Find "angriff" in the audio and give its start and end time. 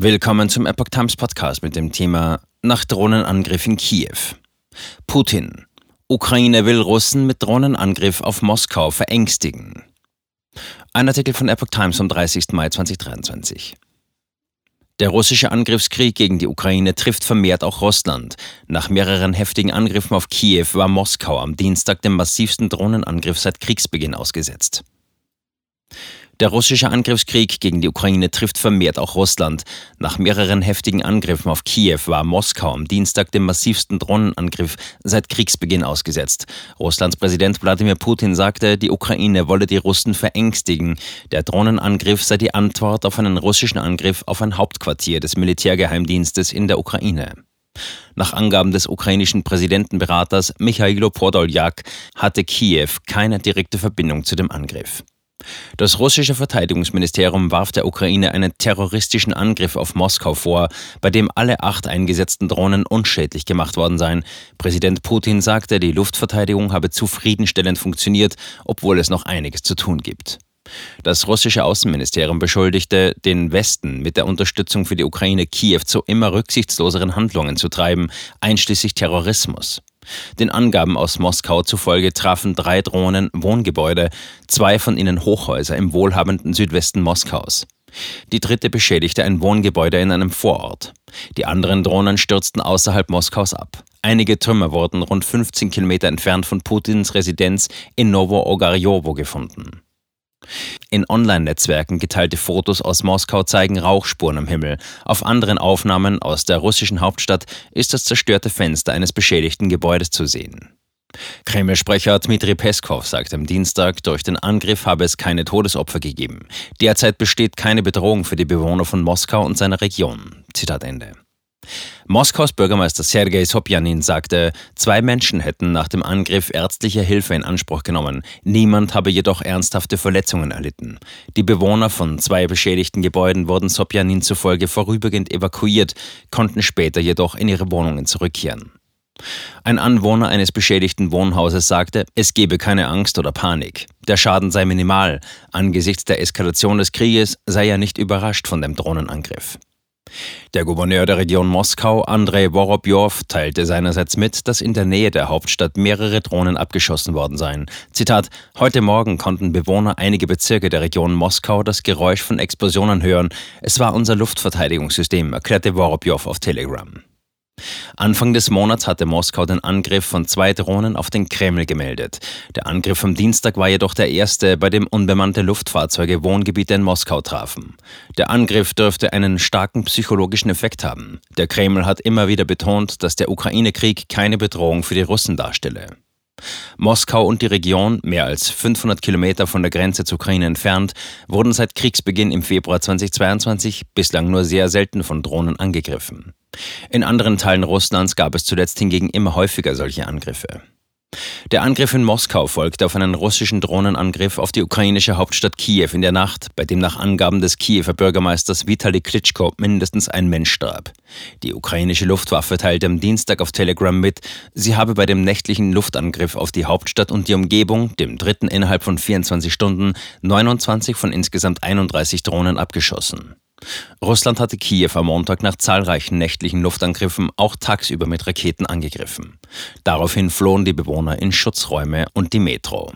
43.78-44.22, 54.52-55.02, 59.32-59.76, 114.36-114.86, 126.02-126.50, 169.64-170.04, 172.68-173.02, 178.30-178.72, 201.62-201.94